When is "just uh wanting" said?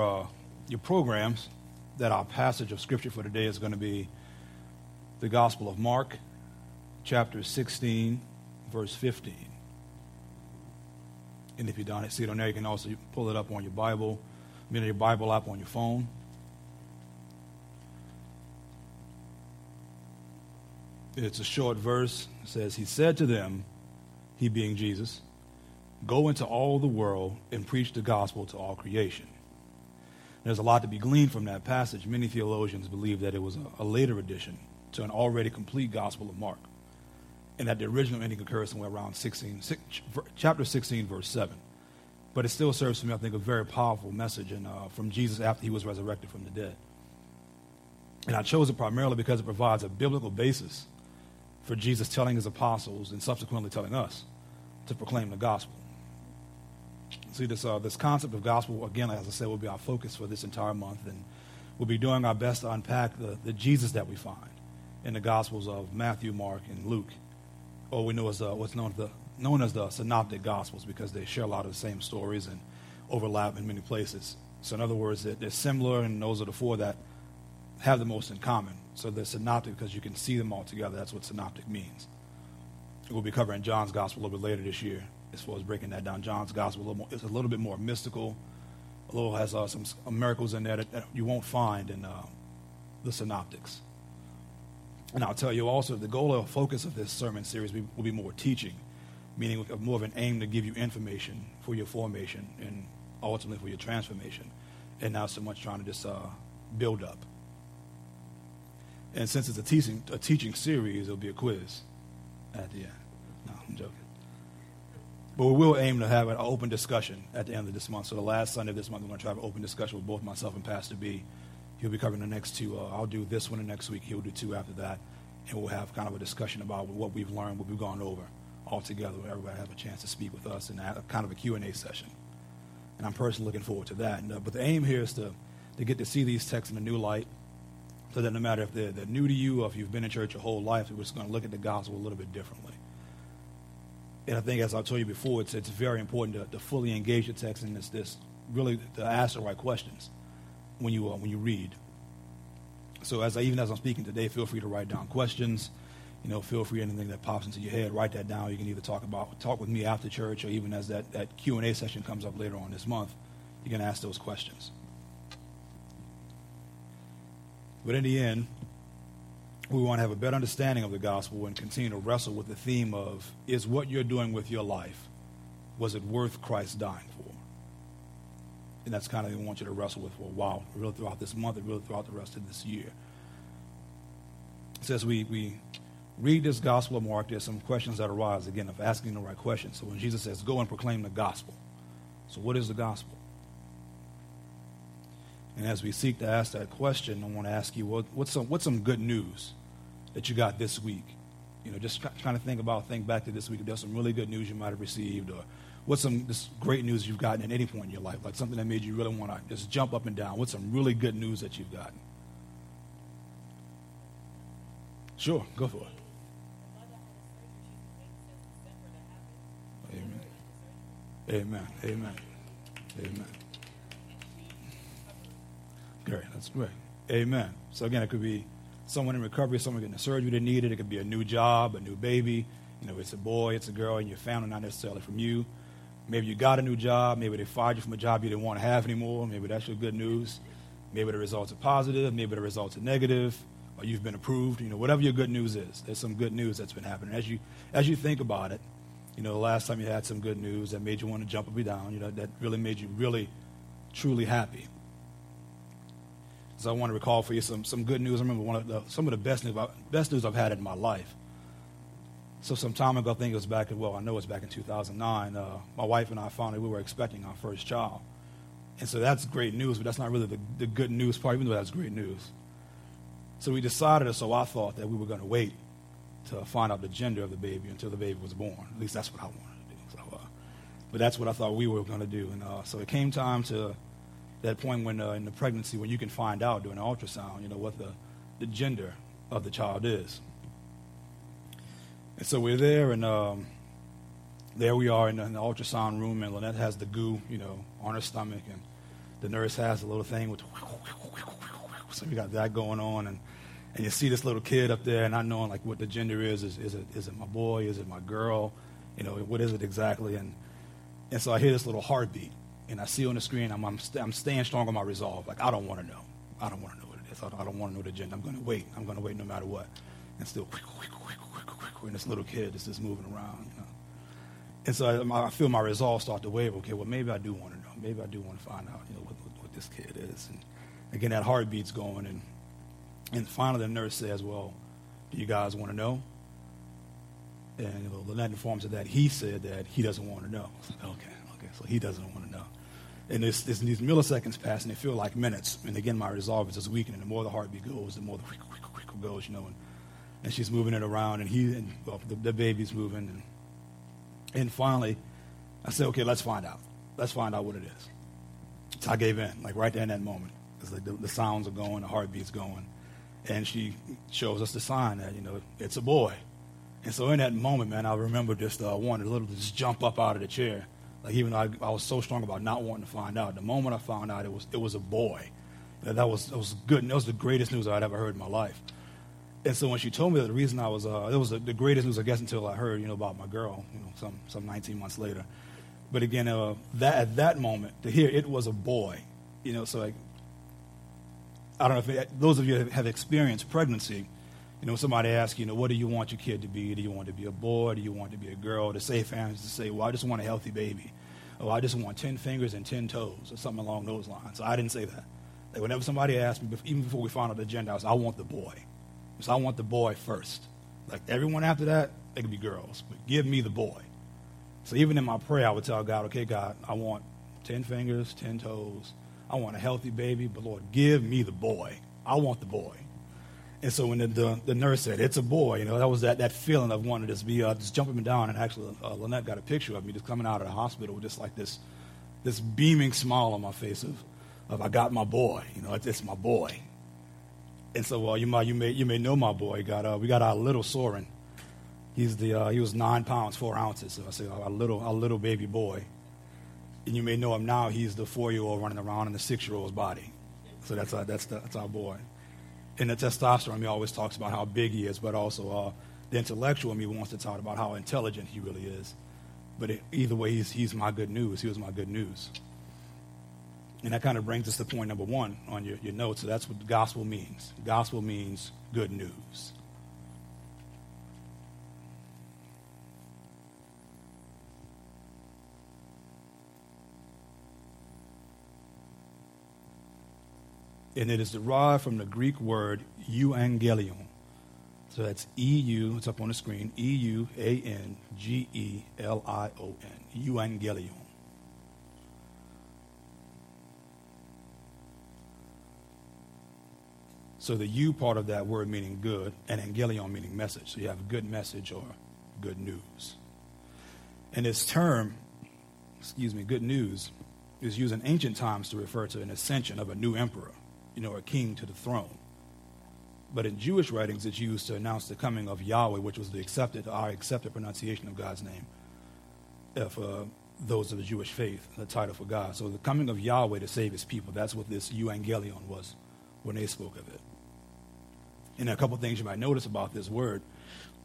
368.34-369.06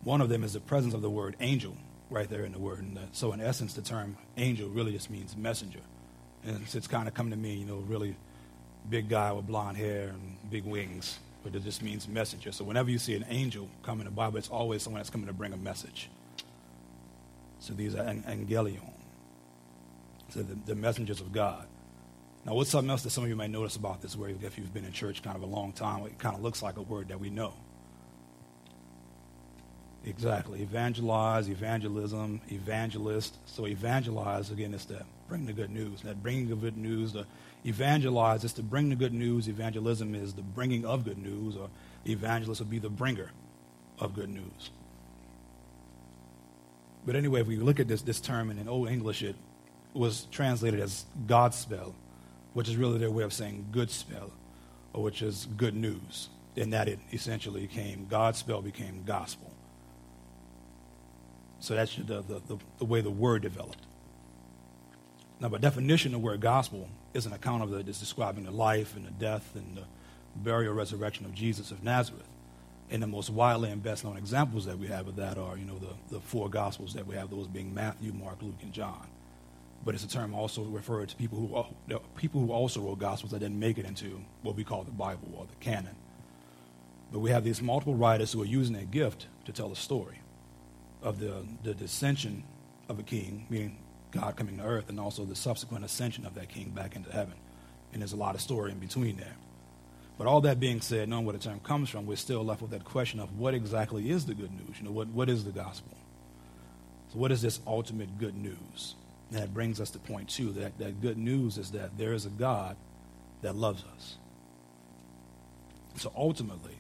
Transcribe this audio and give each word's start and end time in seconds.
One 0.04 0.22
of 0.22 0.30
them 0.30 0.44
is 0.44 0.54
the 0.54 0.60
presence 0.60 0.96
of 0.96 1.04
the 1.04 1.10
word 1.12 1.36
angel, 1.40 1.78
right 2.10 2.28
there 2.28 2.46
in 2.46 2.52
the 2.52 2.58
word. 2.58 2.80
And 2.80 2.98
so, 3.12 3.32
in 3.32 3.40
essence, 3.42 3.76
the 3.76 3.84
term 3.84 4.18
angel 4.38 4.70
really 4.70 4.94
just 4.94 5.12
means 5.12 5.38
messenger. 5.38 5.82
And 6.44 6.64
it's, 6.64 6.74
it's 6.74 6.88
kind 6.88 7.08
of 7.08 7.14
come 7.14 7.30
to 7.30 7.38
mean, 7.38 7.60
you 7.60 7.68
know, 7.68 7.78
really 7.88 8.16
big 8.90 9.10
guy 9.10 9.32
with 9.32 9.48
blonde 9.48 9.78
hair 9.78 10.10
and 10.10 10.38
big 10.50 10.66
wings, 10.66 11.20
but 11.44 11.56
it 11.56 11.64
just 11.64 11.82
means 11.82 12.08
messenger. 12.08 12.52
So, 12.52 12.64
whenever 12.64 12.90
you 12.90 13.00
see 13.00 13.16
an 13.16 13.26
angel 13.30 13.70
come 13.84 14.00
in 14.00 14.06
the 14.06 14.12
Bible, 14.12 14.38
it's 14.38 14.50
always 14.50 14.82
someone 14.84 15.00
that's 15.00 15.10
coming 15.10 15.28
to 15.28 15.34
bring 15.34 15.54
a 15.54 15.58
message. 15.58 16.10
So, 17.60 17.74
these 17.74 17.96
are 17.96 18.04
angelion. 18.04 18.82
So, 20.30 20.42
the, 20.42 20.56
the 20.66 20.76
messengers 20.76 21.22
of 21.22 21.32
God. 21.32 21.66
Now, 22.46 22.56
what's 22.56 22.70
something 22.70 22.90
else 22.90 23.04
that 23.04 23.12
some 23.12 23.24
of 23.24 23.30
you 23.30 23.38
may 23.38 23.48
notice 23.48 23.78
about 23.78 24.02
this 24.02 24.18
word 24.18 24.44
if 24.44 24.58
you've 24.58 24.74
been 24.74 24.84
in 24.84 24.92
church 24.92 25.24
kind 25.24 25.36
of 25.36 25.44
a 25.44 25.48
long 25.48 25.72
time? 25.72 26.06
It 26.06 26.20
kind 26.20 26.36
of 26.36 26.42
looks 26.42 26.62
like 26.62 26.78
a 26.78 26.82
word 26.82 27.08
that 27.08 27.20
we 27.20 27.30
know. 27.30 27.54
Exactly. 30.06 30.62
Evangelize, 30.62 31.50
evangelism, 31.50 32.42
evangelist. 32.50 33.38
So 33.46 33.68
evangelize, 33.68 34.52
again, 34.52 34.74
is 34.74 34.86
to 34.86 35.06
bring 35.30 35.46
the 35.46 35.54
good 35.54 35.70
news. 35.70 36.02
That 36.02 36.22
bringing 36.22 36.52
of 36.52 36.62
good 36.62 36.78
news, 36.78 37.14
the 37.14 37.26
evangelize 37.66 38.44
is 38.44 38.54
to 38.54 38.64
bring 38.64 38.90
the 38.90 38.96
good 38.96 39.14
news. 39.14 39.48
Evangelism 39.48 40.14
is 40.14 40.34
the 40.34 40.42
bringing 40.42 40.86
of 40.86 41.06
good 41.06 41.18
news, 41.18 41.56
or 41.56 41.70
evangelist 42.06 42.60
would 42.60 42.70
be 42.70 42.80
the 42.80 42.90
bringer 42.90 43.32
of 44.00 44.14
good 44.14 44.30
news. 44.30 44.72
But 47.06 47.16
anyway, 47.16 47.42
if 47.42 47.48
we 47.48 47.58
look 47.58 47.80
at 47.80 47.88
this, 47.88 48.02
this 48.02 48.20
term 48.20 48.50
in 48.50 48.68
Old 48.68 48.90
English, 48.90 49.24
it 49.24 49.36
was 49.94 50.28
translated 50.32 50.80
as 50.80 51.06
Godspell 51.28 51.94
which 52.54 52.70
is 52.70 52.78
really 52.78 52.98
their 52.98 53.12
way 53.12 53.24
of 53.24 53.34
saying 53.34 53.68
good 53.72 53.90
spell, 53.90 54.32
or 54.94 55.04
which 55.04 55.22
is 55.22 55.48
good 55.58 55.76
news, 55.76 56.30
in 56.56 56.70
that 56.70 56.88
it 56.88 57.00
essentially 57.12 57.68
came, 57.68 58.06
God's 58.10 58.38
spell 58.38 58.62
became 58.62 59.04
gospel. 59.06 59.52
So 61.64 61.76
that's 61.76 61.96
the, 61.96 62.04
the, 62.04 62.42
the, 62.46 62.58
the 62.80 62.84
way 62.84 63.00
the 63.00 63.10
word 63.10 63.42
developed. 63.44 63.80
Now, 65.40 65.48
by 65.48 65.60
definition, 65.60 66.12
the 66.12 66.20
word 66.20 66.42
gospel 66.42 66.90
is 67.14 67.26
an 67.26 67.32
account 67.32 67.64
of 67.64 67.70
the, 67.70 67.78
it's 67.78 68.02
describing 68.02 68.44
the 68.44 68.52
life 68.52 68.98
and 68.98 69.06
the 69.06 69.12
death 69.12 69.50
and 69.56 69.78
the 69.78 69.84
burial, 70.36 70.74
resurrection 70.74 71.26
of 71.26 71.34
Jesus 71.34 71.72
of 71.72 71.82
Nazareth. 71.82 72.28
And 72.92 73.02
the 73.02 73.08
most 73.08 73.30
widely 73.30 73.72
and 73.72 73.82
best 73.82 74.04
known 74.04 74.18
examples 74.18 74.66
that 74.66 74.78
we 74.78 74.88
have 74.88 75.08
of 75.08 75.16
that 75.16 75.38
are, 75.38 75.56
you 75.58 75.64
know, 75.64 75.80
the, 75.80 76.16
the 76.16 76.20
four 76.20 76.50
gospels 76.50 76.96
that 76.96 77.08
we 77.08 77.16
have, 77.16 77.30
those 77.30 77.48
being 77.48 77.74
Matthew, 77.74 78.12
Mark, 78.12 78.42
Luke, 78.42 78.60
and 78.62 78.74
John 78.74 79.08
but 79.86 79.94
it's 79.94 80.06
a 80.06 80.08
term 80.08 80.34
also 80.34 80.64
referred 80.64 81.10
to 81.10 81.16
people 81.18 81.38
who, 81.38 81.94
uh, 81.94 82.00
people 82.16 82.40
who 82.40 82.54
also 82.54 82.80
wrote 82.80 83.00
gospels 83.00 83.34
that 83.34 83.40
didn't 83.40 83.60
make 83.60 83.78
it 83.78 83.86
into 83.86 84.22
what 84.42 84.56
we 84.56 84.64
call 84.64 84.84
the 84.84 84.92
Bible 84.92 85.28
or 85.36 85.46
the 85.46 85.56
canon. 85.60 85.94
But 87.12 87.20
we 87.20 87.32
have 87.32 87.44
these 87.44 87.62
multiple 87.62 87.94
writers 87.94 88.32
who 88.32 88.42
are 88.42 88.46
using 88.46 88.74
their 88.74 88.86
gift 88.86 89.28
to 89.44 89.52
tell 89.52 89.70
a 89.74 89.76
story 89.76 90.20
of 91.04 91.20
the, 91.20 91.46
the 91.64 91.74
descension 91.74 92.42
of 92.90 92.98
a 93.00 93.04
king, 93.04 93.46
meaning 93.50 93.78
God 94.12 94.36
coming 94.36 94.58
to 94.58 94.64
earth, 94.64 94.90
and 94.90 95.00
also 95.00 95.26
the 95.26 95.36
subsequent 95.36 95.86
ascension 95.86 96.26
of 96.26 96.36
that 96.36 96.50
king 96.50 96.70
back 96.70 96.96
into 96.96 97.12
heaven. 97.12 97.34
And 97.92 98.02
there's 98.02 98.14
a 98.14 98.18
lot 98.18 98.36
of 98.36 98.42
story 98.42 98.72
in 98.72 98.80
between 98.80 99.18
there. 99.18 99.36
But 100.18 100.28
all 100.28 100.42
that 100.42 100.60
being 100.60 100.82
said, 100.82 101.10
knowing 101.10 101.26
where 101.26 101.34
the 101.34 101.44
term 101.44 101.60
comes 101.60 101.90
from, 101.90 102.06
we're 102.06 102.18
still 102.18 102.44
left 102.44 102.62
with 102.62 102.72
that 102.72 102.86
question 102.86 103.20
of 103.20 103.38
what 103.38 103.54
exactly 103.54 104.10
is 104.10 104.26
the 104.26 104.36
good 104.36 104.52
news? 104.52 104.78
You 104.80 104.86
know, 104.86 104.92
what, 104.92 105.08
what 105.10 105.30
is 105.30 105.44
the 105.44 105.52
gospel? 105.52 105.98
So 107.12 107.20
what 107.20 107.32
is 107.32 107.42
this 107.42 107.60
ultimate 107.66 108.18
good 108.20 108.36
news? 108.36 108.96
And 109.32 109.40
that 109.40 109.54
brings 109.54 109.82
us 109.82 109.90
to 109.92 110.00
point 110.00 110.30
two 110.30 110.52
that, 110.54 110.78
that 110.78 111.02
good 111.02 111.18
news 111.18 111.58
is 111.58 111.72
that 111.72 111.98
there 111.98 112.14
is 112.14 112.26
a 112.26 112.30
God 112.30 112.76
that 113.42 113.56
loves 113.56 113.84
us. 113.96 114.16
So 115.98 116.12
ultimately, 116.16 116.78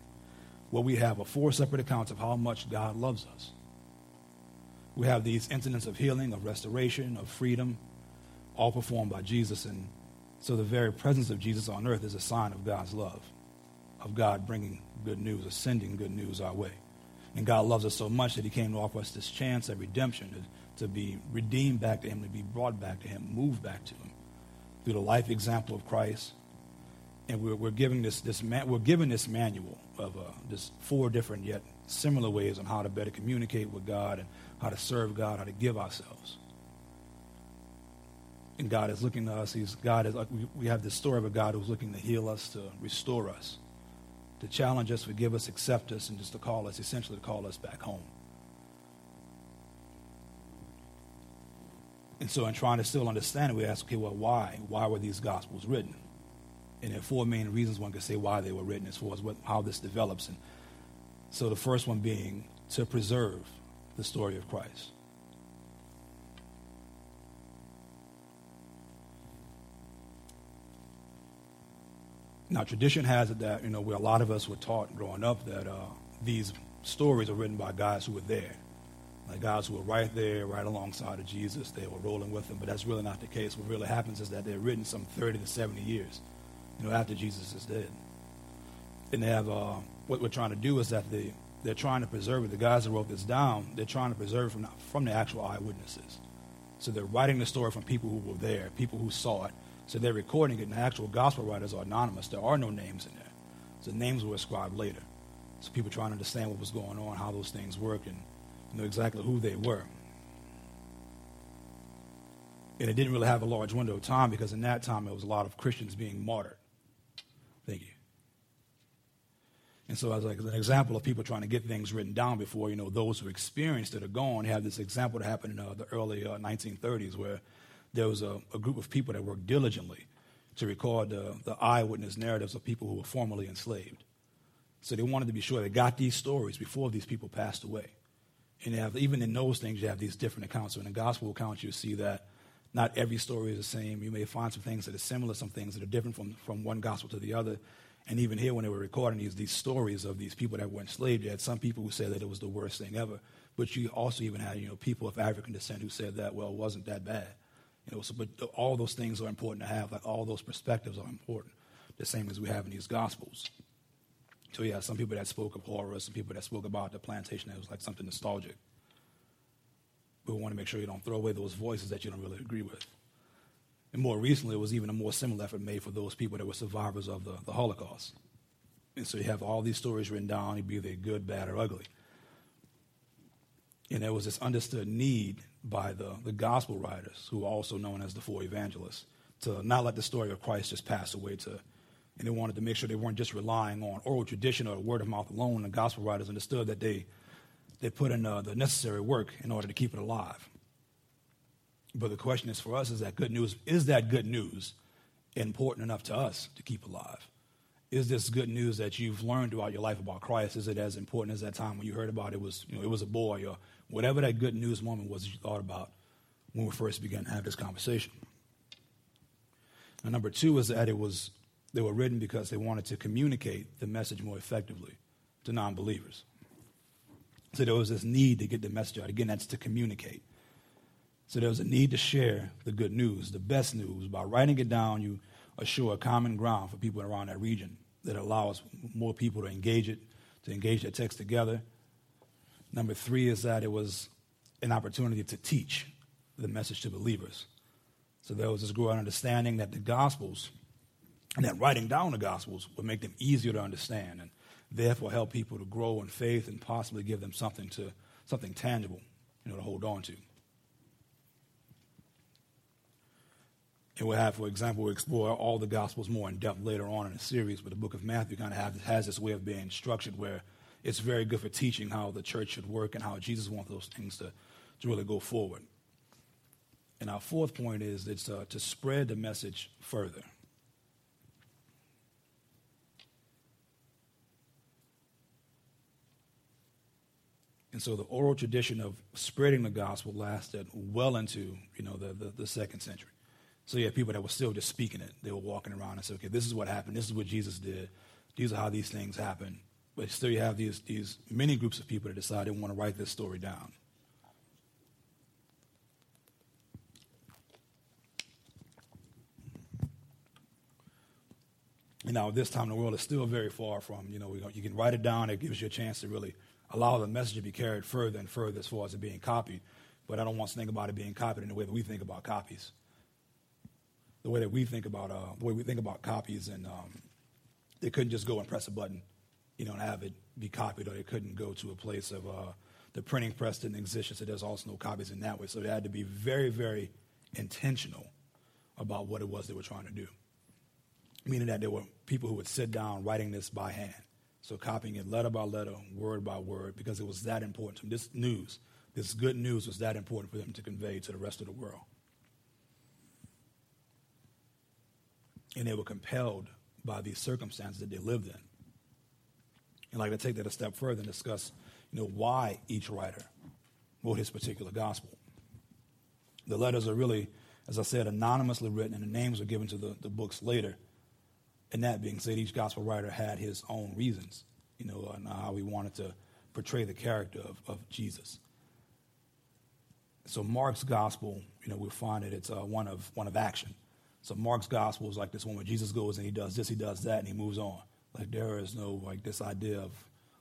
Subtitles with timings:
[0.71, 3.51] what we have are four separate accounts of how much God loves us.
[4.95, 7.77] We have these incidents of healing, of restoration, of freedom,
[8.55, 9.65] all performed by Jesus.
[9.65, 9.87] And
[10.39, 13.21] so the very presence of Jesus on earth is a sign of God's love,
[14.01, 16.71] of God bringing good news, or sending good news our way.
[17.35, 19.79] And God loves us so much that he came to offer us this chance of
[19.79, 20.45] redemption,
[20.77, 23.95] to be redeemed back to him, to be brought back to him, moved back to
[23.95, 24.11] him
[24.83, 26.33] through the life example of Christ.
[27.29, 31.45] And we're, we're giving this, this we're given this manual of uh, this four different
[31.45, 34.27] yet similar ways on how to better communicate with God and
[34.61, 36.37] how to serve God, how to give ourselves.
[38.59, 39.53] And God is looking to us.
[39.53, 40.15] He's God is.
[40.15, 42.61] like We, we have this story of a God who's looking to heal us, to
[42.81, 43.57] restore us,
[44.41, 47.47] to challenge us, forgive us, accept us, and just to call us, essentially to call
[47.47, 48.03] us back home.
[52.19, 54.59] And so, in trying to still understand it, we ask, okay, well, why?
[54.69, 55.95] Why were these Gospels written?
[56.83, 59.13] And there are four main reasons one could say why they were written as far
[59.13, 60.27] as what, how this develops.
[60.27, 60.37] And
[61.31, 63.39] so, the first one being to preserve
[63.97, 64.89] the story of Christ.
[72.49, 75.23] Now, tradition has it that, you know, where a lot of us were taught growing
[75.23, 75.85] up that uh,
[76.23, 78.55] these stories are written by guys who were there
[79.29, 81.71] like guys who were right there, right alongside of Jesus.
[81.71, 83.57] They were rolling with him, but that's really not the case.
[83.57, 86.21] What really happens is that they're written some 30 to 70 years,
[86.79, 87.89] you know, after Jesus is dead.
[89.11, 89.75] And they have, uh,
[90.07, 92.51] what we're trying to do is that they, they're trying to preserve it.
[92.51, 95.45] The guys that wrote this down, they're trying to preserve it from, from the actual
[95.45, 96.19] eyewitnesses.
[96.79, 99.53] So they're writing the story from people who were there, people who saw it.
[99.87, 102.27] So they're recording it, and the actual gospel writers are anonymous.
[102.27, 103.31] There are no names in there.
[103.81, 105.01] So names were ascribed later.
[105.59, 108.17] So people trying to understand what was going on, how those things worked, and
[108.73, 109.83] know exactly who they were.
[112.79, 115.13] And it didn't really have a large window of time because in that time there
[115.13, 116.57] was a lot of Christians being martyred.
[117.65, 117.87] Thank you.
[119.89, 122.69] And so, as like an example of people trying to get things written down before,
[122.69, 125.73] you know, those who experienced it are gone, have this example that happened in uh,
[125.73, 127.41] the early uh, 1930s where
[127.93, 130.07] there was a, a, group of people that worked diligently
[130.55, 134.03] to record the, the eyewitness narratives of people who were formerly enslaved.
[134.81, 137.87] So they wanted to be sure they got these stories before these people passed away.
[138.65, 140.75] And have, even in those things, you have these different accounts.
[140.75, 142.27] So in the gospel accounts, you see that
[142.73, 144.01] not every story is the same.
[144.01, 146.63] You may find some things that are similar, some things that are different from, from
[146.63, 147.57] one gospel to the other.
[148.07, 150.81] And even here, when they were recording these, these stories of these people that were
[150.81, 153.19] enslaved, you had some people who said that it was the worst thing ever.
[153.55, 156.49] But you also even had, you know, people of African descent who said that, well,
[156.49, 157.27] it wasn't that bad.
[157.89, 159.91] You know, so, but all those things are important to have.
[159.91, 161.53] Like all those perspectives are important,
[161.97, 163.49] the same as we have in these gospels.
[164.53, 167.49] So yeah, some people that spoke of horror, some people that spoke about the plantation
[167.49, 168.55] that was like something nostalgic.
[170.25, 172.21] But we want to make sure you don't throw away those voices that you don't
[172.21, 172.85] really agree with.
[173.93, 176.47] And more recently, it was even a more similar effort made for those people that
[176.47, 178.13] were survivors of the, the Holocaust.
[178.95, 181.85] And so you have all these stories written down, be they good, bad, or ugly.
[183.91, 188.01] And there was this understood need by the, the gospel writers, who are also known
[188.01, 189.05] as the four evangelists,
[189.41, 191.35] to not let the story of Christ just pass away.
[191.37, 191.59] To,
[192.17, 195.01] and they wanted to make sure they weren't just relying on oral tradition or word
[195.01, 195.61] of mouth alone.
[195.61, 197.05] The gospel writers understood that they,
[197.79, 200.49] they put in uh, the necessary work in order to keep it alive.
[201.95, 204.73] But the question is for us is that good news, is that good news
[205.35, 207.27] important enough to us to keep alive?
[207.91, 210.55] Is this good news that you've learned throughout your life about Christ?
[210.55, 212.83] Is it as important as that time when you heard about it was, you know,
[212.83, 213.57] it was a boy or
[213.89, 215.91] whatever that good news moment was that you thought about
[216.53, 218.11] when we first began to have this conversation?
[220.03, 221.29] And number two is that it was
[221.73, 224.93] they were written because they wanted to communicate the message more effectively
[225.43, 226.23] to non-believers.
[227.53, 229.09] So there was this need to get the message out.
[229.09, 230.23] Again, that's to communicate.
[231.27, 234.07] So there was a need to share the good news, the best news.
[234.07, 235.19] By writing it down, you
[235.57, 238.61] assure a common ground for people around that region that allows
[238.93, 239.99] more people to engage it,
[240.43, 241.61] to engage that text together.
[242.71, 244.09] Number three is that it was
[244.61, 245.87] an opportunity to teach
[246.37, 247.45] the message to believers.
[248.21, 250.49] So there was this growing understanding that the Gospels
[251.35, 254.29] and that writing down the Gospels would make them easier to understand and
[254.71, 257.91] therefore help people to grow in faith and possibly give them something to
[258.25, 259.01] something tangible,
[259.45, 260.13] you know, to hold on to.
[263.97, 267.05] And we'll have, for example, we'll explore all the Gospels more in depth later on
[267.05, 269.69] in the series, but the book of Matthew kind of has this way of being
[269.69, 270.41] structured where
[270.83, 273.89] it's very good for teaching how the church should work and how Jesus wants those
[273.95, 274.31] things to,
[274.81, 275.61] to really go forward.
[276.99, 280.23] And our fourth point is it's uh, to spread the message further.
[287.73, 292.13] And so the oral tradition of spreading the gospel lasted well into, you know, the,
[292.13, 293.09] the, the second century.
[293.65, 295.11] So you have people that were still just speaking it.
[295.21, 296.97] They were walking around and said, okay, this is what happened.
[296.97, 297.89] This is what Jesus did.
[298.35, 299.59] These are how these things happen.
[299.95, 302.79] But still you have these, these many groups of people that decide they want to
[302.79, 303.71] write this story down.
[312.05, 314.75] And now, this time, the world is still very far from, you know, you can
[314.75, 315.29] write it down.
[315.29, 316.35] It gives you a chance to really
[316.71, 319.61] allow the message to be carried further and further as far as it being copied.
[320.05, 321.81] But I don't want to think about it being copied in the way that we
[321.81, 322.73] think about copies
[324.23, 327.01] the way that we think about uh, the way we think about copies, and um,
[327.81, 329.01] they couldn't just go and press a button,
[329.57, 332.25] you know, and have it be copied, or they couldn't go to a place of
[332.25, 332.51] uh,
[332.93, 335.47] the printing press didn't exist, so there's also no copies in that way.
[335.47, 336.91] So they had to be very, very
[337.35, 338.07] intentional
[338.77, 340.07] about what it was they were trying to do,
[341.25, 343.93] meaning that there were people who would sit down writing this by hand,
[344.41, 347.81] so copying it letter by letter, word by word, because it was that important to
[347.81, 347.89] them.
[347.89, 348.59] This news,
[348.95, 351.53] this good news, was that important for them to convey to the rest of the
[351.53, 351.81] world.
[355.55, 356.47] And they were compelled
[356.83, 358.37] by these circumstances that they lived in.
[359.91, 361.51] And I'd like to take that a step further and discuss,
[361.91, 363.23] you know, why each writer
[364.01, 365.17] wrote his particular gospel.
[366.47, 367.29] The letters are really,
[367.67, 370.75] as I said, anonymously written, and the names are given to the, the books later.
[371.71, 374.43] And that being said, each gospel writer had his own reasons,
[374.77, 376.13] you know, on how he wanted to
[376.53, 378.39] portray the character of, of Jesus.
[380.25, 383.73] So Mark's gospel, you know, we find that it's uh, one of one of action.
[384.23, 386.75] So Mark's gospel is like this one where Jesus goes and he does this, he
[386.75, 387.79] does that, and he moves on.
[388.17, 389.91] Like there is no like this idea of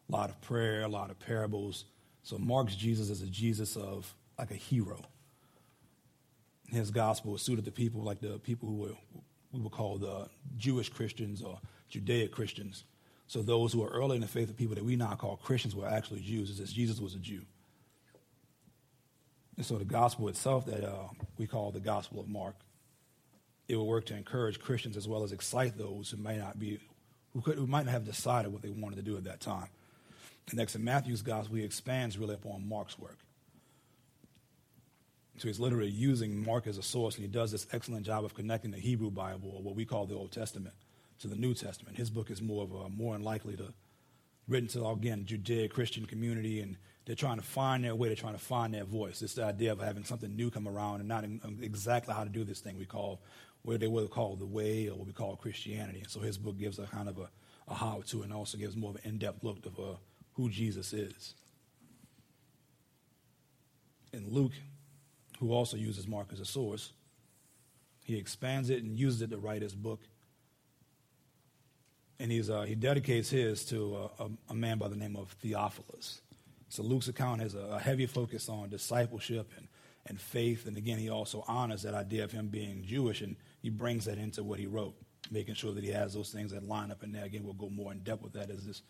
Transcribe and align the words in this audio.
a 0.08 0.12
lot 0.12 0.30
of 0.30 0.40
prayer, 0.40 0.82
a 0.82 0.88
lot 0.88 1.10
of 1.10 1.18
parables. 1.18 1.84
So 2.22 2.38
Mark's 2.38 2.76
Jesus 2.76 3.10
is 3.10 3.22
a 3.22 3.26
Jesus 3.26 3.76
of 3.76 4.14
like 4.38 4.52
a 4.52 4.54
hero. 4.56 5.00
His 6.68 6.92
gospel 6.92 7.34
is 7.34 7.42
suited 7.42 7.64
to 7.64 7.72
people 7.72 8.02
like 8.02 8.20
the 8.20 8.38
people 8.38 8.68
who 8.68 8.76
were, 8.76 8.94
we 9.50 9.60
would 9.60 9.72
call 9.72 9.98
the 9.98 10.28
Jewish 10.56 10.88
Christians 10.88 11.42
or 11.42 11.58
Judaic 11.88 12.30
Christians. 12.30 12.84
So 13.26 13.42
those 13.42 13.72
who 13.72 13.82
are 13.82 13.90
early 13.90 14.14
in 14.14 14.22
the 14.22 14.28
faith, 14.28 14.46
the 14.46 14.54
people 14.54 14.76
that 14.76 14.84
we 14.84 14.94
now 14.94 15.14
call 15.16 15.36
Christians 15.38 15.74
were 15.74 15.88
actually 15.88 16.20
Jews, 16.20 16.60
as 16.60 16.72
Jesus 16.72 17.00
was 17.00 17.14
a 17.14 17.18
Jew. 17.18 17.42
And 19.56 19.66
so 19.66 19.76
the 19.76 19.84
gospel 19.84 20.28
itself 20.28 20.66
that 20.66 20.84
uh, 20.84 21.08
we 21.36 21.46
call 21.46 21.72
the 21.72 21.80
Gospel 21.80 22.20
of 22.20 22.28
Mark 22.28 22.54
it 23.72 23.76
will 23.76 23.86
work 23.86 24.04
to 24.06 24.16
encourage 24.16 24.60
Christians 24.60 24.96
as 24.96 25.08
well 25.08 25.24
as 25.24 25.32
excite 25.32 25.78
those 25.78 26.10
who 26.10 26.18
may 26.18 26.36
not 26.36 26.58
be, 26.58 26.78
who, 27.32 27.40
could, 27.40 27.56
who 27.56 27.66
might 27.66 27.86
not 27.86 27.92
have 27.92 28.04
decided 28.04 28.52
what 28.52 28.62
they 28.62 28.70
wanted 28.70 28.96
to 28.96 29.02
do 29.02 29.16
at 29.16 29.24
that 29.24 29.40
time. 29.40 29.68
And 30.48 30.58
next 30.58 30.74
in 30.74 30.84
Matthew's 30.84 31.22
gospel, 31.22 31.56
he 31.56 31.64
expands 31.64 32.18
really 32.18 32.34
upon 32.34 32.68
Mark's 32.68 32.98
work. 32.98 33.18
So 35.38 35.48
he's 35.48 35.58
literally 35.58 35.88
using 35.88 36.44
Mark 36.44 36.66
as 36.66 36.76
a 36.76 36.82
source, 36.82 37.16
and 37.16 37.24
he 37.24 37.30
does 37.30 37.50
this 37.50 37.66
excellent 37.72 38.04
job 38.04 38.24
of 38.24 38.34
connecting 38.34 38.70
the 38.70 38.78
Hebrew 38.78 39.10
Bible, 39.10 39.54
or 39.56 39.62
what 39.62 39.74
we 39.74 39.86
call 39.86 40.04
the 40.04 40.14
Old 40.14 40.30
Testament, 40.30 40.74
to 41.20 41.28
the 41.28 41.36
New 41.36 41.54
Testament. 41.54 41.96
His 41.96 42.10
book 42.10 42.30
is 42.30 42.42
more 42.42 42.64
of 42.64 42.72
a 42.72 42.88
more 42.90 43.14
unlikely 43.14 43.56
to 43.56 43.72
written 44.48 44.68
to 44.68 44.86
again 44.86 45.24
Judeo 45.24 45.70
Christian 45.70 46.04
community, 46.04 46.60
and 46.60 46.76
they're 47.06 47.16
trying 47.16 47.36
to 47.36 47.42
find 47.42 47.84
their 47.84 47.94
way. 47.94 48.08
They're 48.08 48.16
trying 48.16 48.34
to 48.34 48.40
find 48.40 48.74
their 48.74 48.84
voice. 48.84 49.22
It's 49.22 49.34
the 49.34 49.44
idea 49.44 49.72
of 49.72 49.80
having 49.80 50.04
something 50.04 50.34
new 50.34 50.50
come 50.50 50.68
around 50.68 51.00
and 51.00 51.08
not 51.08 51.24
exactly 51.60 52.14
how 52.14 52.24
to 52.24 52.30
do 52.30 52.44
this 52.44 52.60
thing 52.60 52.78
we 52.78 52.84
call 52.84 53.20
what 53.62 53.80
they 53.80 53.86
would 53.86 54.10
call 54.10 54.36
the 54.36 54.46
way 54.46 54.88
or 54.88 54.96
what 54.96 55.06
we 55.06 55.12
call 55.12 55.36
Christianity. 55.36 56.00
And 56.00 56.10
so 56.10 56.20
his 56.20 56.36
book 56.36 56.58
gives 56.58 56.78
a 56.78 56.86
kind 56.86 57.08
of 57.08 57.18
a, 57.18 57.28
a 57.68 57.74
how 57.74 58.02
to 58.08 58.22
and 58.22 58.32
also 58.32 58.58
gives 58.58 58.76
more 58.76 58.90
of 58.90 58.96
an 58.96 59.02
in 59.04 59.18
depth 59.18 59.44
look 59.44 59.64
of 59.66 59.78
uh, 59.78 59.96
who 60.34 60.48
Jesus 60.48 60.92
is. 60.92 61.34
And 64.12 64.28
Luke, 64.28 64.52
who 65.38 65.52
also 65.52 65.76
uses 65.76 66.06
Mark 66.06 66.28
as 66.32 66.40
a 66.40 66.44
source, 66.44 66.92
he 68.04 68.16
expands 68.16 68.68
it 68.68 68.82
and 68.82 68.96
uses 68.98 69.22
it 69.22 69.30
to 69.30 69.38
write 69.38 69.62
his 69.62 69.74
book. 69.74 70.00
And 72.18 72.30
he's, 72.30 72.50
uh, 72.50 72.62
he 72.62 72.74
dedicates 72.74 73.30
his 73.30 73.64
to 73.66 74.10
a, 74.18 74.28
a, 74.50 74.54
man 74.54 74.78
by 74.78 74.88
the 74.88 74.96
name 74.96 75.16
of 75.16 75.32
Theophilus. 75.40 76.20
So 76.68 76.82
Luke's 76.82 77.08
account 77.08 77.40
has 77.40 77.54
a, 77.54 77.60
a 77.60 77.78
heavy 77.78 78.06
focus 78.06 78.48
on 78.48 78.68
discipleship 78.68 79.50
and, 79.56 79.66
and 80.06 80.20
faith. 80.20 80.66
And 80.66 80.76
again, 80.76 80.98
he 80.98 81.10
also 81.10 81.44
honors 81.48 81.82
that 81.82 81.94
idea 81.94 82.24
of 82.24 82.32
him 82.32 82.48
being 82.48 82.84
Jewish 82.84 83.22
and 83.22 83.36
he 83.62 83.70
brings 83.70 84.04
that 84.06 84.18
into 84.18 84.42
what 84.42 84.58
he 84.58 84.66
wrote, 84.66 84.94
making 85.30 85.54
sure 85.54 85.72
that 85.72 85.84
he 85.84 85.90
has 85.90 86.12
those 86.12 86.30
things 86.30 86.50
that 86.52 86.68
line 86.68 86.90
up 86.90 87.02
in 87.02 87.12
there. 87.12 87.24
Again, 87.24 87.44
we'll 87.44 87.54
go 87.54 87.70
more 87.70 87.92
in 87.92 88.00
depth 88.00 88.22
with 88.22 88.32
that 88.34 88.50
as 88.50 88.66
this, 88.66 88.82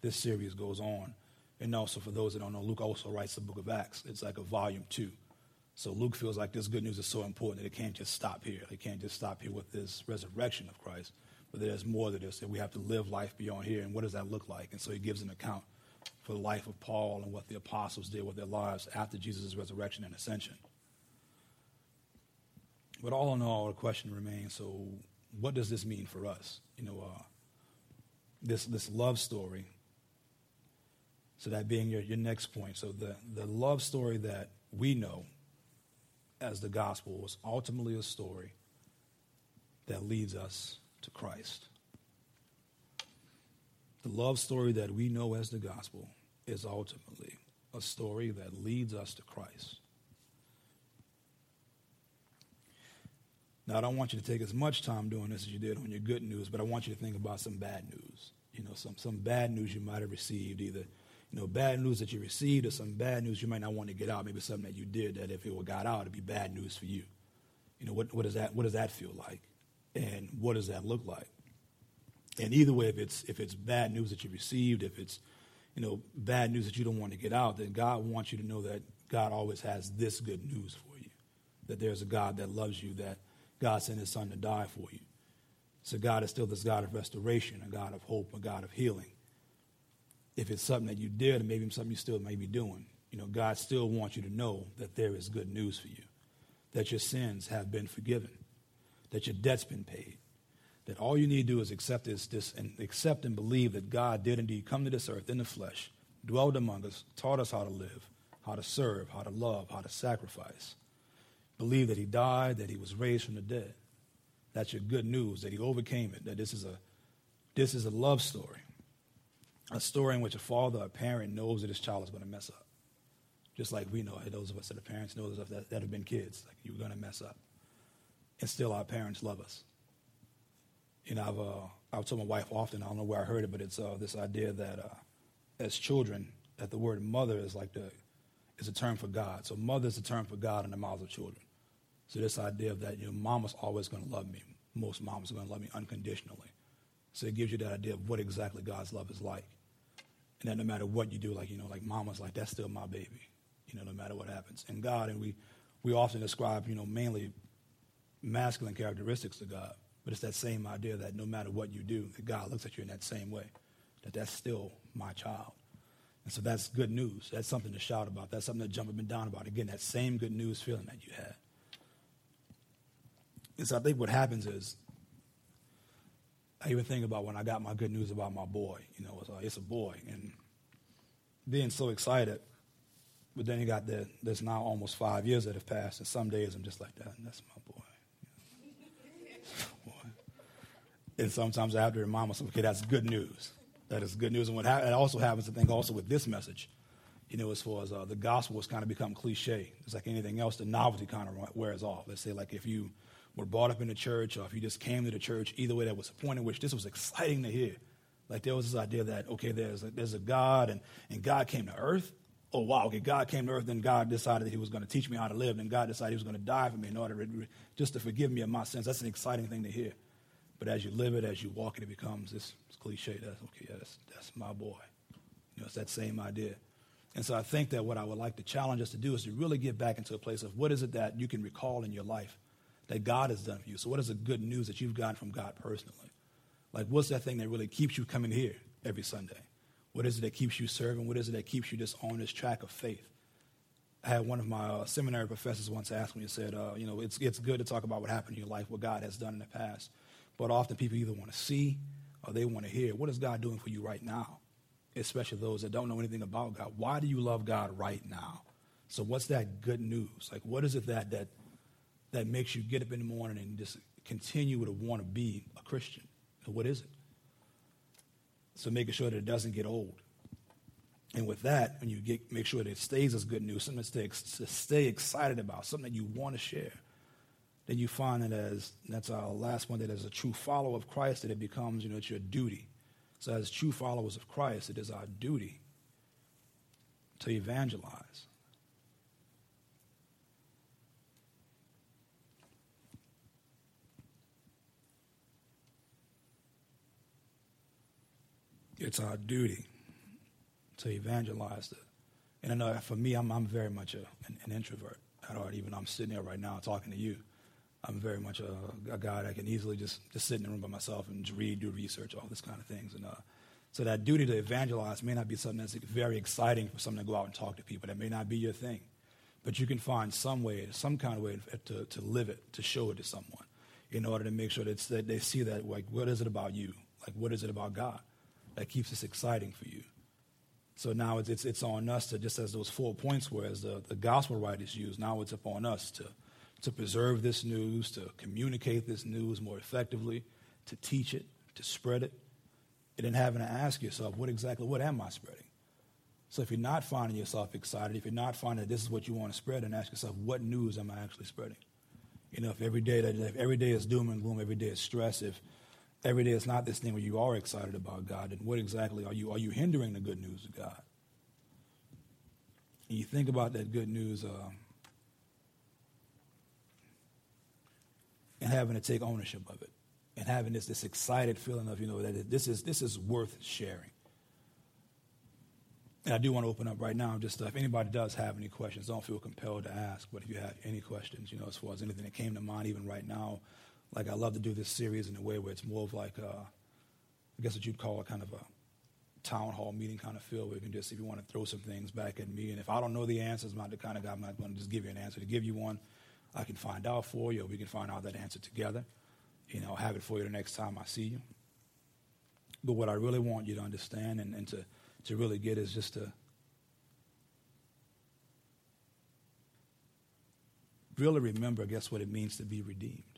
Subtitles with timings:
[0.00, 1.14] this series goes on.
[1.60, 4.02] And also, for those that don't know, Luke also writes the book of Acts.
[4.08, 5.12] It's like a volume two.
[5.76, 8.44] So Luke feels like this good news is so important that it can't just stop
[8.44, 8.62] here.
[8.70, 11.12] It can't just stop here with this resurrection of Christ.
[11.50, 13.82] But there's more to this, that we have to live life beyond here.
[13.82, 14.68] And what does that look like?
[14.72, 15.62] And so he gives an account
[16.22, 19.54] for the life of Paul and what the apostles did with their lives after Jesus'
[19.54, 20.54] resurrection and ascension.
[23.04, 24.80] But all in all, the question remains so,
[25.38, 26.60] what does this mean for us?
[26.78, 27.22] You know, uh,
[28.40, 29.66] this, this love story.
[31.36, 32.78] So, that being your, your next point.
[32.78, 35.26] So, the, the love story that we know
[36.40, 38.54] as the gospel was ultimately a story
[39.86, 41.68] that leads us to Christ.
[44.02, 46.08] The love story that we know as the gospel
[46.46, 47.38] is ultimately
[47.74, 49.80] a story that leads us to Christ.
[53.66, 55.78] Now, I don't want you to take as much time doing this as you did
[55.78, 58.32] on your good news, but I want you to think about some bad news.
[58.52, 60.84] You know, some, some bad news you might have received, either,
[61.30, 63.88] you know, bad news that you received or some bad news you might not want
[63.88, 64.26] to get out.
[64.26, 66.76] Maybe something that you did that if it were got out, it'd be bad news
[66.76, 67.02] for you.
[67.80, 69.40] You know, what, what, does that, what does that feel like?
[69.94, 71.26] And what does that look like?
[72.38, 75.20] And either way, if it's, if it's bad news that you received, if it's,
[75.74, 78.38] you know, bad news that you don't want to get out, then God wants you
[78.38, 81.10] to know that God always has this good news for you.
[81.66, 83.18] That there's a God that loves you, that
[83.60, 85.00] God sent his son to die for you.
[85.82, 88.72] So God is still this God of restoration, a God of hope, a God of
[88.72, 89.12] healing.
[90.36, 93.18] If it's something that you did, or maybe something you still may be doing, you
[93.18, 96.02] know, God still wants you to know that there is good news for you,
[96.72, 98.30] that your sins have been forgiven,
[99.10, 100.16] that your debt's been paid,
[100.86, 103.90] that all you need to do is accept this, this and accept and believe that
[103.90, 105.92] God did indeed come to this earth in the flesh,
[106.24, 108.08] dwelled among us, taught us how to live,
[108.44, 110.74] how to serve, how to love, how to sacrifice
[111.58, 113.74] believe that he died, that he was raised from the dead.
[114.52, 116.78] That's your good news, that he overcame it, that this is a,
[117.54, 118.60] this is a love story.
[119.72, 122.22] A story in which a father or a parent knows that his child is going
[122.22, 122.66] to mess up.
[123.56, 126.04] Just like we know, those of us that are parents know that, that have been
[126.04, 127.36] kids, like you're going to mess up.
[128.40, 129.62] And still our parents love us.
[131.06, 133.44] You know, I've, uh, I've told my wife often, I don't know where I heard
[133.44, 134.94] it, but it's uh, this idea that uh,
[135.60, 137.90] as children, that the word mother is like the,
[138.58, 139.46] is a term for God.
[139.46, 141.43] So mother is a term for God in the mouths of children.
[142.06, 144.42] So this idea of that, you know, mama's always going to love me.
[144.74, 146.52] Most moms are going to love me unconditionally.
[147.12, 149.44] So it gives you that idea of what exactly God's love is like.
[150.40, 152.68] And that no matter what you do, like, you know, like mama's like, that's still
[152.68, 153.20] my baby,
[153.68, 154.64] you know, no matter what happens.
[154.68, 155.34] And God, and we,
[155.82, 157.32] we often describe, you know, mainly
[158.22, 159.72] masculine characteristics to God.
[160.04, 162.76] But it's that same idea that no matter what you do, that God looks at
[162.76, 163.46] you in that same way,
[164.02, 165.52] that that's still my child.
[166.24, 167.30] And so that's good news.
[167.32, 168.30] That's something to shout about.
[168.30, 169.46] That's something to jump up and down about.
[169.46, 171.34] Again, that same good news feeling that you had.
[173.58, 174.76] And so I think what happens is,
[176.64, 178.80] I even think about when I got my good news about my boy.
[178.96, 180.32] You know, it's, uh, it's a boy, and
[181.48, 182.40] being so excited.
[183.36, 186.30] But then you got the, there's now almost five years that have passed, and some
[186.30, 187.12] days I'm just like that.
[187.24, 187.82] That's my boy.
[189.86, 190.10] boy.
[191.18, 193.50] And sometimes I have to remind myself, okay, that's good news.
[193.88, 194.48] That is good news.
[194.48, 196.70] And what ha- it also happens, I think, also with this message,
[197.28, 199.72] you know, as far as uh, the gospel has kind of become cliche.
[199.84, 202.04] It's like anything else, the novelty kind of wears off.
[202.06, 202.90] Let's say, like, if you
[203.36, 205.74] were brought up in the church or if you just came to the church, either
[205.74, 207.74] way, that was a point in which this was exciting to hear.
[208.28, 211.46] Like, there was this idea that, okay, there's a, there's a God and, and God
[211.46, 212.12] came to earth.
[212.52, 214.88] Oh, wow, okay, God came to earth, then God decided that he was going to
[214.88, 216.86] teach me how to live, and God decided he was going to die for me
[216.86, 218.86] in order to, just to forgive me of my sins.
[218.86, 219.92] That's an exciting thing to hear.
[220.60, 223.18] But as you live it, as you walk it, it becomes this cliche.
[223.20, 223.66] That's okay.
[223.68, 224.76] Yeah, that's, that's my boy.
[225.56, 226.54] You know, it's that same idea.
[227.16, 229.24] And so I think that what I would like to challenge us to do is
[229.24, 231.82] to really get back into a place of what is it that you can recall
[231.82, 232.38] in your life
[232.88, 233.76] that God has done for you.
[233.76, 236.12] So what is the good news that you've gotten from God personally?
[236.72, 239.38] Like what's that thing that really keeps you coming here every Sunday?
[239.92, 241.06] What is it that keeps you serving?
[241.06, 243.06] What is it that keeps you just on this track of faith?
[244.02, 246.86] I had one of my uh, seminary professors once ask me and said, uh, you
[246.86, 249.16] know, it's, it's good to talk about what happened in your life, what God has
[249.16, 249.90] done in the past.
[250.36, 251.78] But often people either want to see
[252.26, 254.40] or they want to hear, what is God doing for you right now?
[254.96, 256.72] Especially those that don't know anything about God.
[256.76, 258.42] Why do you love God right now?
[258.88, 260.28] So what's that good news?
[260.30, 261.28] Like what is it that that
[262.14, 265.44] that makes you get up in the morning and just continue to want to be
[265.58, 266.02] a Christian?
[266.46, 266.90] What is it?
[268.56, 269.94] So making sure that it doesn't get old.
[271.14, 273.82] And with that, when you get make sure that it stays as good news, something
[273.82, 276.72] to stay, to stay excited about, something that you want to share
[277.66, 280.88] then you find that as that's our last one that as a true follower of
[280.88, 282.68] Christ that it becomes you know it's your duty.
[283.20, 285.60] So as true followers of Christ, it is our duty
[287.20, 288.26] to evangelize.
[298.78, 299.66] It's our duty
[300.78, 301.68] to evangelize.
[301.68, 301.76] To,
[302.42, 305.54] and I know for me, I'm, I'm very much a, an, an introvert at heart.
[305.54, 307.16] Even I'm sitting here right now talking to you.
[307.86, 310.60] I'm very much a, a, guy that can easily just, just sit in the room
[310.60, 312.94] by myself and read, do research, all this kind of things.
[312.94, 313.10] And uh,
[313.72, 317.10] so that duty to evangelize may not be something that's very exciting for someone to
[317.10, 317.88] go out and talk to people.
[317.88, 318.80] That may not be your thing.
[319.44, 322.62] But you can find some way, some kind of way to, to live it, to
[322.62, 323.44] show it to someone
[323.90, 326.54] in order to make sure that, that they see that, like, what is it about
[326.54, 326.72] you?
[327.06, 328.00] Like, what is it about God
[328.54, 329.82] that keeps this exciting for you?
[330.76, 333.62] So now it's, it's, it's on us to, just as those four points were, as
[333.62, 336.04] the, the gospel writers used, now it's upon us to,
[336.62, 340.24] to preserve this news, to communicate this news more effectively,
[340.66, 342.12] to teach it, to spread it,
[342.96, 345.44] and then having to ask yourself, what exactly, what am I spreading?
[346.28, 349.06] So if you're not finding yourself excited, if you're not finding that this is what
[349.06, 351.56] you want to spread, and ask yourself, what news am I actually spreading?
[352.32, 354.66] You know, if every day that if every day is doom and gloom, every day
[354.66, 355.40] is stress, if
[356.04, 359.04] every day is not this thing where you are excited about God, And what exactly
[359.04, 359.32] are you?
[359.32, 360.82] Are you hindering the good news of God?
[362.88, 364.50] And you think about that good news uh,
[368.40, 369.70] and having to take ownership of it
[370.16, 373.38] and having this, this excited feeling of, you know, that this is, this is worth
[373.40, 373.90] sharing.
[376.04, 377.16] And I do want to open up right now.
[377.18, 380.06] Just uh, if anybody does have any questions, don't feel compelled to ask.
[380.12, 382.42] But if you have any questions, you know, as far as anything that came to
[382.42, 383.40] mind, even right now,
[383.94, 386.14] like I love to do this series in a way where it's more of like,
[386.18, 386.42] uh,
[387.38, 388.44] I guess what you'd call a kind of a
[389.22, 391.44] town hall meeting kind of feel where you can just, if you want to throw
[391.44, 393.76] some things back at me, and if I don't know the answers, I'm not the
[393.76, 395.54] kind of guy I'm not going to just give you an answer to give you
[395.54, 395.78] one.
[396.34, 398.84] I can find out for you, or we can find out that answer together.
[399.50, 401.20] You know, I'll have it for you the next time I see you.
[402.64, 404.64] But what I really want you to understand and, and to
[405.04, 406.10] to really get is just to
[410.96, 413.13] really remember, I guess, what it means to be redeemed.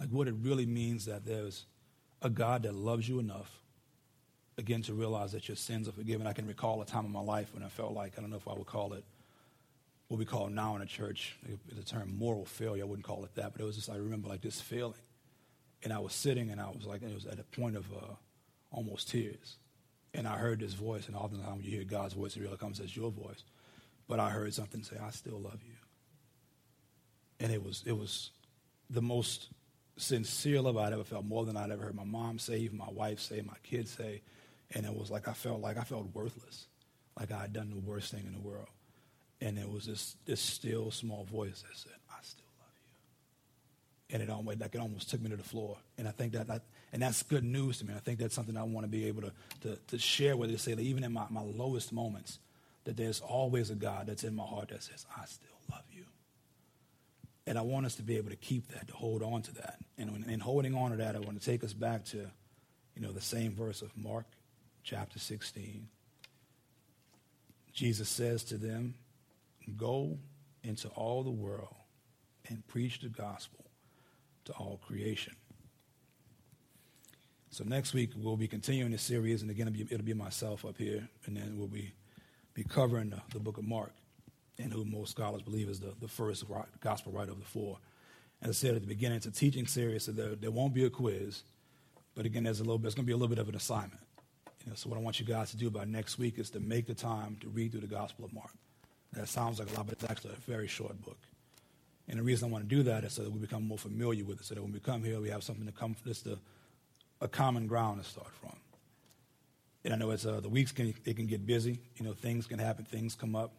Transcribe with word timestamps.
Like 0.00 0.08
what 0.08 0.28
it 0.28 0.34
really 0.40 0.64
means 0.64 1.04
that 1.04 1.26
there's 1.26 1.66
a 2.22 2.30
God 2.30 2.62
that 2.62 2.74
loves 2.74 3.06
you 3.06 3.18
enough, 3.18 3.60
again, 4.56 4.80
to 4.82 4.94
realize 4.94 5.32
that 5.32 5.46
your 5.46 5.58
sins 5.58 5.88
are 5.88 5.92
forgiven. 5.92 6.26
I 6.26 6.32
can 6.32 6.46
recall 6.46 6.80
a 6.80 6.86
time 6.86 7.04
in 7.04 7.12
my 7.12 7.20
life 7.20 7.52
when 7.52 7.62
I 7.62 7.68
felt 7.68 7.92
like, 7.92 8.14
I 8.16 8.22
don't 8.22 8.30
know 8.30 8.38
if 8.38 8.48
I 8.48 8.54
would 8.54 8.66
call 8.66 8.94
it 8.94 9.04
what 10.08 10.18
we 10.18 10.24
call 10.24 10.48
now 10.48 10.74
in 10.74 10.80
a 10.80 10.86
church, 10.86 11.36
the 11.72 11.82
term 11.82 12.16
moral 12.18 12.46
failure. 12.46 12.82
I 12.82 12.86
wouldn't 12.86 13.06
call 13.06 13.24
it 13.24 13.34
that, 13.34 13.52
but 13.52 13.60
it 13.60 13.64
was 13.64 13.76
just, 13.76 13.90
I 13.90 13.96
remember 13.96 14.28
like 14.28 14.40
this 14.40 14.58
feeling. 14.58 14.94
And 15.82 15.92
I 15.92 15.98
was 15.98 16.14
sitting 16.14 16.50
and 16.50 16.60
I 16.60 16.68
was 16.70 16.86
like, 16.86 17.02
it 17.02 17.14
was 17.14 17.26
at 17.26 17.38
a 17.38 17.44
point 17.44 17.76
of 17.76 17.84
uh, 17.92 18.14
almost 18.72 19.10
tears. 19.10 19.56
And 20.14 20.26
I 20.26 20.38
heard 20.38 20.60
this 20.60 20.72
voice, 20.72 21.08
and 21.08 21.16
oftentimes 21.16 21.64
you 21.64 21.70
hear 21.70 21.84
God's 21.84 22.14
voice, 22.14 22.36
it 22.36 22.42
really 22.42 22.56
comes 22.56 22.80
as 22.80 22.96
your 22.96 23.10
voice. 23.10 23.44
But 24.08 24.18
I 24.18 24.30
heard 24.30 24.52
something 24.54 24.82
say, 24.82 24.96
I 25.00 25.10
still 25.10 25.38
love 25.38 25.60
you. 25.62 25.76
And 27.38 27.52
it 27.52 27.62
was, 27.62 27.84
it 27.86 27.96
was 27.96 28.30
the 28.88 29.02
most 29.02 29.50
sincere 30.00 30.60
love 30.60 30.76
I'd 30.76 30.92
ever 30.92 31.04
felt, 31.04 31.24
more 31.24 31.44
than 31.44 31.56
I'd 31.56 31.70
ever 31.70 31.84
heard 31.84 31.94
my 31.94 32.04
mom 32.04 32.38
say, 32.38 32.58
even 32.58 32.78
my 32.78 32.90
wife 32.90 33.20
say, 33.20 33.42
my 33.42 33.56
kids 33.62 33.90
say. 33.90 34.22
And 34.72 34.86
it 34.86 34.94
was 34.94 35.10
like 35.10 35.28
I 35.28 35.32
felt 35.32 35.60
like 35.60 35.76
I 35.76 35.84
felt 35.84 36.14
worthless, 36.14 36.66
like 37.18 37.32
I 37.32 37.40
had 37.42 37.52
done 37.52 37.70
the 37.70 37.80
worst 37.80 38.12
thing 38.12 38.24
in 38.26 38.32
the 38.32 38.40
world. 38.40 38.68
And 39.40 39.58
it 39.58 39.70
was 39.70 39.86
this, 39.86 40.16
this 40.26 40.40
still 40.40 40.90
small 40.90 41.24
voice 41.24 41.62
that 41.62 41.76
said, 41.76 41.92
I 42.10 42.18
still 42.22 42.44
love 42.58 42.72
you. 44.10 44.14
and 44.14 44.22
it 44.22 44.30
almost 44.30 44.60
like 44.60 44.74
it 44.74 44.80
almost 44.80 45.10
took 45.10 45.20
me 45.20 45.30
to 45.30 45.36
the 45.36 45.42
floor. 45.42 45.76
And 45.98 46.06
I 46.06 46.10
think 46.10 46.32
that, 46.34 46.62
and 46.92 47.02
that's 47.02 47.22
good 47.22 47.44
news 47.44 47.78
to 47.78 47.86
me. 47.86 47.94
I 47.94 48.00
think 48.00 48.18
that's 48.18 48.34
something 48.34 48.56
I 48.56 48.62
want 48.64 48.84
to 48.84 48.90
be 48.90 49.06
able 49.06 49.22
to, 49.22 49.32
to, 49.62 49.76
to 49.88 49.98
share 49.98 50.36
with 50.36 50.50
you, 50.50 50.58
say 50.58 50.74
that 50.74 50.82
even 50.82 51.04
in 51.04 51.12
my, 51.12 51.26
my 51.30 51.42
lowest 51.42 51.92
moments, 51.92 52.38
that 52.84 52.96
there's 52.96 53.20
always 53.20 53.70
a 53.70 53.74
God 53.74 54.06
that's 54.06 54.24
in 54.24 54.34
my 54.34 54.44
heart 54.44 54.68
that 54.68 54.82
says, 54.82 55.06
I 55.16 55.24
still. 55.26 55.49
And 57.50 57.58
I 57.58 57.62
want 57.62 57.84
us 57.84 57.96
to 57.96 58.04
be 58.04 58.16
able 58.16 58.30
to 58.30 58.36
keep 58.36 58.68
that, 58.68 58.86
to 58.86 58.94
hold 58.94 59.24
on 59.24 59.42
to 59.42 59.54
that. 59.54 59.80
And 59.98 60.24
in 60.28 60.38
holding 60.38 60.72
on 60.72 60.92
to 60.92 60.96
that, 60.98 61.16
I 61.16 61.18
want 61.18 61.36
to 61.36 61.44
take 61.44 61.64
us 61.64 61.72
back 61.72 62.04
to, 62.06 62.18
you 62.94 63.02
know, 63.02 63.10
the 63.10 63.20
same 63.20 63.56
verse 63.56 63.82
of 63.82 63.90
Mark 63.96 64.26
chapter 64.84 65.18
16. 65.18 65.88
Jesus 67.72 68.08
says 68.08 68.44
to 68.44 68.56
them, 68.56 68.94
Go 69.76 70.16
into 70.62 70.86
all 70.90 71.24
the 71.24 71.30
world 71.32 71.74
and 72.48 72.64
preach 72.68 73.00
the 73.00 73.08
gospel 73.08 73.64
to 74.44 74.52
all 74.52 74.78
creation. 74.86 75.34
So 77.50 77.64
next 77.64 77.94
week 77.94 78.10
we'll 78.14 78.36
be 78.36 78.46
continuing 78.46 78.92
this 78.92 79.02
series, 79.02 79.42
and 79.42 79.50
again 79.50 79.66
it'll 79.66 79.76
be, 79.76 79.92
it'll 79.92 80.06
be 80.06 80.14
myself 80.14 80.64
up 80.64 80.78
here, 80.78 81.08
and 81.26 81.36
then 81.36 81.58
we'll 81.58 81.66
be 81.66 81.94
be 82.54 82.62
covering 82.62 83.10
the, 83.10 83.20
the, 83.32 83.40
book 83.40 83.58
of 83.58 83.64
Mark, 83.64 83.92
and 84.62 84.72
who 84.72 84.84
most 84.84 85.12
scholars 85.12 85.42
believe 85.42 85.68
is 85.68 85.80
the, 85.80 85.92
the 86.00 86.08
first 86.08 86.44
gospel 86.80 87.12
writer 87.12 87.32
of 87.32 87.38
the 87.38 87.44
four. 87.44 87.78
As 88.42 88.50
I 88.50 88.52
said 88.52 88.74
at 88.74 88.82
the 88.82 88.88
beginning, 88.88 89.16
it's 89.16 89.26
a 89.26 89.30
teaching 89.30 89.66
series, 89.66 90.04
so 90.04 90.12
there, 90.12 90.34
there 90.34 90.50
won't 90.50 90.74
be 90.74 90.84
a 90.84 90.90
quiz, 90.90 91.42
but 92.14 92.26
again, 92.26 92.44
there's 92.44 92.60
a 92.60 92.64
little 92.64 92.78
bit, 92.78 92.86
it's 92.86 92.94
going 92.94 93.04
to 93.04 93.06
be 93.06 93.12
a 93.12 93.16
little 93.16 93.28
bit 93.28 93.38
of 93.38 93.48
an 93.48 93.54
assignment. 93.54 94.00
You 94.64 94.70
know, 94.70 94.76
so 94.76 94.88
what 94.88 94.98
I 94.98 95.02
want 95.02 95.20
you 95.20 95.26
guys 95.26 95.50
to 95.50 95.56
do 95.56 95.70
by 95.70 95.84
next 95.84 96.18
week 96.18 96.38
is 96.38 96.50
to 96.50 96.60
make 96.60 96.86
the 96.86 96.94
time 96.94 97.36
to 97.40 97.48
read 97.48 97.72
through 97.72 97.80
the 97.80 97.86
Gospel 97.86 98.24
of 98.24 98.32
Mark. 98.32 98.50
That 99.12 99.28
sounds 99.28 99.58
like 99.58 99.70
a 99.70 99.74
lot, 99.74 99.86
but 99.86 99.94
it's 99.94 100.10
actually 100.10 100.34
a 100.34 100.50
very 100.50 100.68
short 100.68 101.00
book. 101.02 101.18
And 102.08 102.18
the 102.18 102.22
reason 102.22 102.48
I 102.48 102.52
want 102.52 102.68
to 102.68 102.74
do 102.76 102.82
that 102.84 103.04
is 103.04 103.14
so 103.14 103.22
that 103.22 103.30
we 103.30 103.38
become 103.38 103.66
more 103.66 103.78
familiar 103.78 104.24
with 104.24 104.40
it, 104.40 104.46
so 104.46 104.54
that 104.54 104.62
when 104.62 104.72
we 104.72 104.80
come 104.80 105.02
here, 105.02 105.20
we 105.20 105.30
have 105.30 105.42
something 105.42 105.66
to 105.66 105.72
come, 105.72 105.96
just 106.06 106.26
a, 106.26 106.38
a 107.20 107.28
common 107.28 107.66
ground 107.66 108.02
to 108.02 108.08
start 108.08 108.32
from. 108.40 108.56
And 109.84 109.94
I 109.94 109.96
know 109.96 110.10
as 110.10 110.26
uh, 110.26 110.40
the 110.40 110.48
weeks 110.48 110.72
can, 110.72 110.92
it 111.04 111.16
can 111.16 111.26
get 111.26 111.46
busy. 111.46 111.80
You 111.96 112.04
know, 112.04 112.12
things 112.12 112.46
can 112.46 112.58
happen, 112.58 112.84
things 112.84 113.14
come 113.14 113.34
up. 113.34 113.52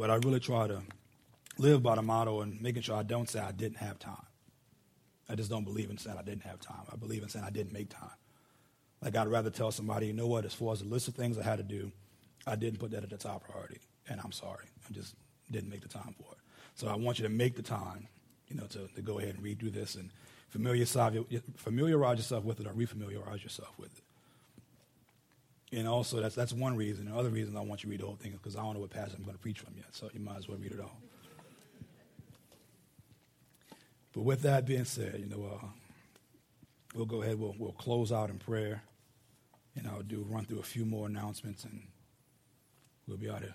But 0.00 0.10
I 0.10 0.14
really 0.14 0.40
try 0.40 0.66
to 0.66 0.80
live 1.58 1.82
by 1.82 1.94
the 1.94 2.00
motto 2.00 2.40
and 2.40 2.58
making 2.62 2.80
sure 2.80 2.96
I 2.96 3.02
don't 3.02 3.28
say 3.28 3.38
I 3.38 3.52
didn't 3.52 3.76
have 3.76 3.98
time. 3.98 4.24
I 5.28 5.34
just 5.34 5.50
don't 5.50 5.64
believe 5.64 5.90
in 5.90 5.98
saying 5.98 6.16
I 6.18 6.22
didn't 6.22 6.44
have 6.44 6.58
time. 6.58 6.86
I 6.90 6.96
believe 6.96 7.22
in 7.22 7.28
saying 7.28 7.44
I 7.44 7.50
didn't 7.50 7.74
make 7.74 7.90
time. 7.90 8.08
Like 9.02 9.14
I'd 9.14 9.28
rather 9.28 9.50
tell 9.50 9.70
somebody, 9.70 10.06
you 10.06 10.14
know 10.14 10.26
what, 10.26 10.46
as 10.46 10.54
far 10.54 10.72
as 10.72 10.80
the 10.80 10.86
list 10.86 11.08
of 11.08 11.16
things 11.16 11.36
I 11.36 11.42
had 11.42 11.58
to 11.58 11.62
do, 11.62 11.92
I 12.46 12.56
didn't 12.56 12.78
put 12.78 12.92
that 12.92 13.02
at 13.02 13.10
the 13.10 13.18
top 13.18 13.44
priority, 13.44 13.80
and 14.08 14.18
I'm 14.24 14.32
sorry. 14.32 14.64
I 14.88 14.92
just 14.94 15.16
didn't 15.50 15.68
make 15.68 15.82
the 15.82 15.88
time 15.88 16.14
for 16.16 16.32
it. 16.32 16.38
So 16.76 16.88
I 16.88 16.96
want 16.96 17.18
you 17.18 17.24
to 17.24 17.28
make 17.28 17.54
the 17.56 17.62
time, 17.62 18.08
you 18.48 18.56
know, 18.56 18.64
to, 18.68 18.88
to 18.94 19.02
go 19.02 19.18
ahead 19.18 19.34
and 19.34 19.44
read 19.44 19.60
through 19.60 19.72
this 19.72 19.96
and 19.96 20.10
familiarize, 20.48 20.96
familiarize 21.58 22.16
yourself 22.16 22.44
with 22.44 22.58
it 22.58 22.66
or 22.66 22.72
refamiliarize 22.72 23.42
yourself 23.42 23.78
with 23.78 23.94
it. 23.98 24.04
And 25.72 25.86
also, 25.86 26.20
that's, 26.20 26.34
that's 26.34 26.52
one 26.52 26.76
reason. 26.76 27.08
The 27.10 27.16
other 27.16 27.30
reason 27.30 27.56
I 27.56 27.60
want 27.60 27.82
you 27.82 27.88
to 27.88 27.90
read 27.90 28.00
the 28.00 28.06
whole 28.06 28.16
thing 28.16 28.32
is 28.32 28.38
because 28.38 28.56
I 28.56 28.62
don't 28.62 28.74
know 28.74 28.80
what 28.80 28.90
passage 28.90 29.14
I'm 29.16 29.22
going 29.22 29.36
to 29.36 29.42
preach 29.42 29.60
from 29.60 29.74
yet, 29.76 29.86
so 29.92 30.10
you 30.12 30.20
might 30.20 30.36
as 30.36 30.48
well 30.48 30.58
read 30.58 30.72
it 30.72 30.80
all. 30.80 30.98
But 34.12 34.22
with 34.22 34.42
that 34.42 34.66
being 34.66 34.84
said, 34.84 35.20
you 35.20 35.26
know, 35.26 35.44
uh, 35.44 35.66
we'll 36.94 37.06
go 37.06 37.22
ahead, 37.22 37.38
we'll, 37.38 37.54
we'll 37.56 37.72
close 37.72 38.10
out 38.10 38.30
in 38.30 38.38
prayer, 38.38 38.82
and 39.76 39.86
I'll 39.86 40.02
do 40.02 40.26
run 40.28 40.44
through 40.44 40.58
a 40.58 40.64
few 40.64 40.84
more 40.84 41.06
announcements, 41.06 41.62
and 41.62 41.86
we'll 43.06 43.18
be 43.18 43.30
out 43.30 43.36
of 43.36 43.42
here. 43.44 43.54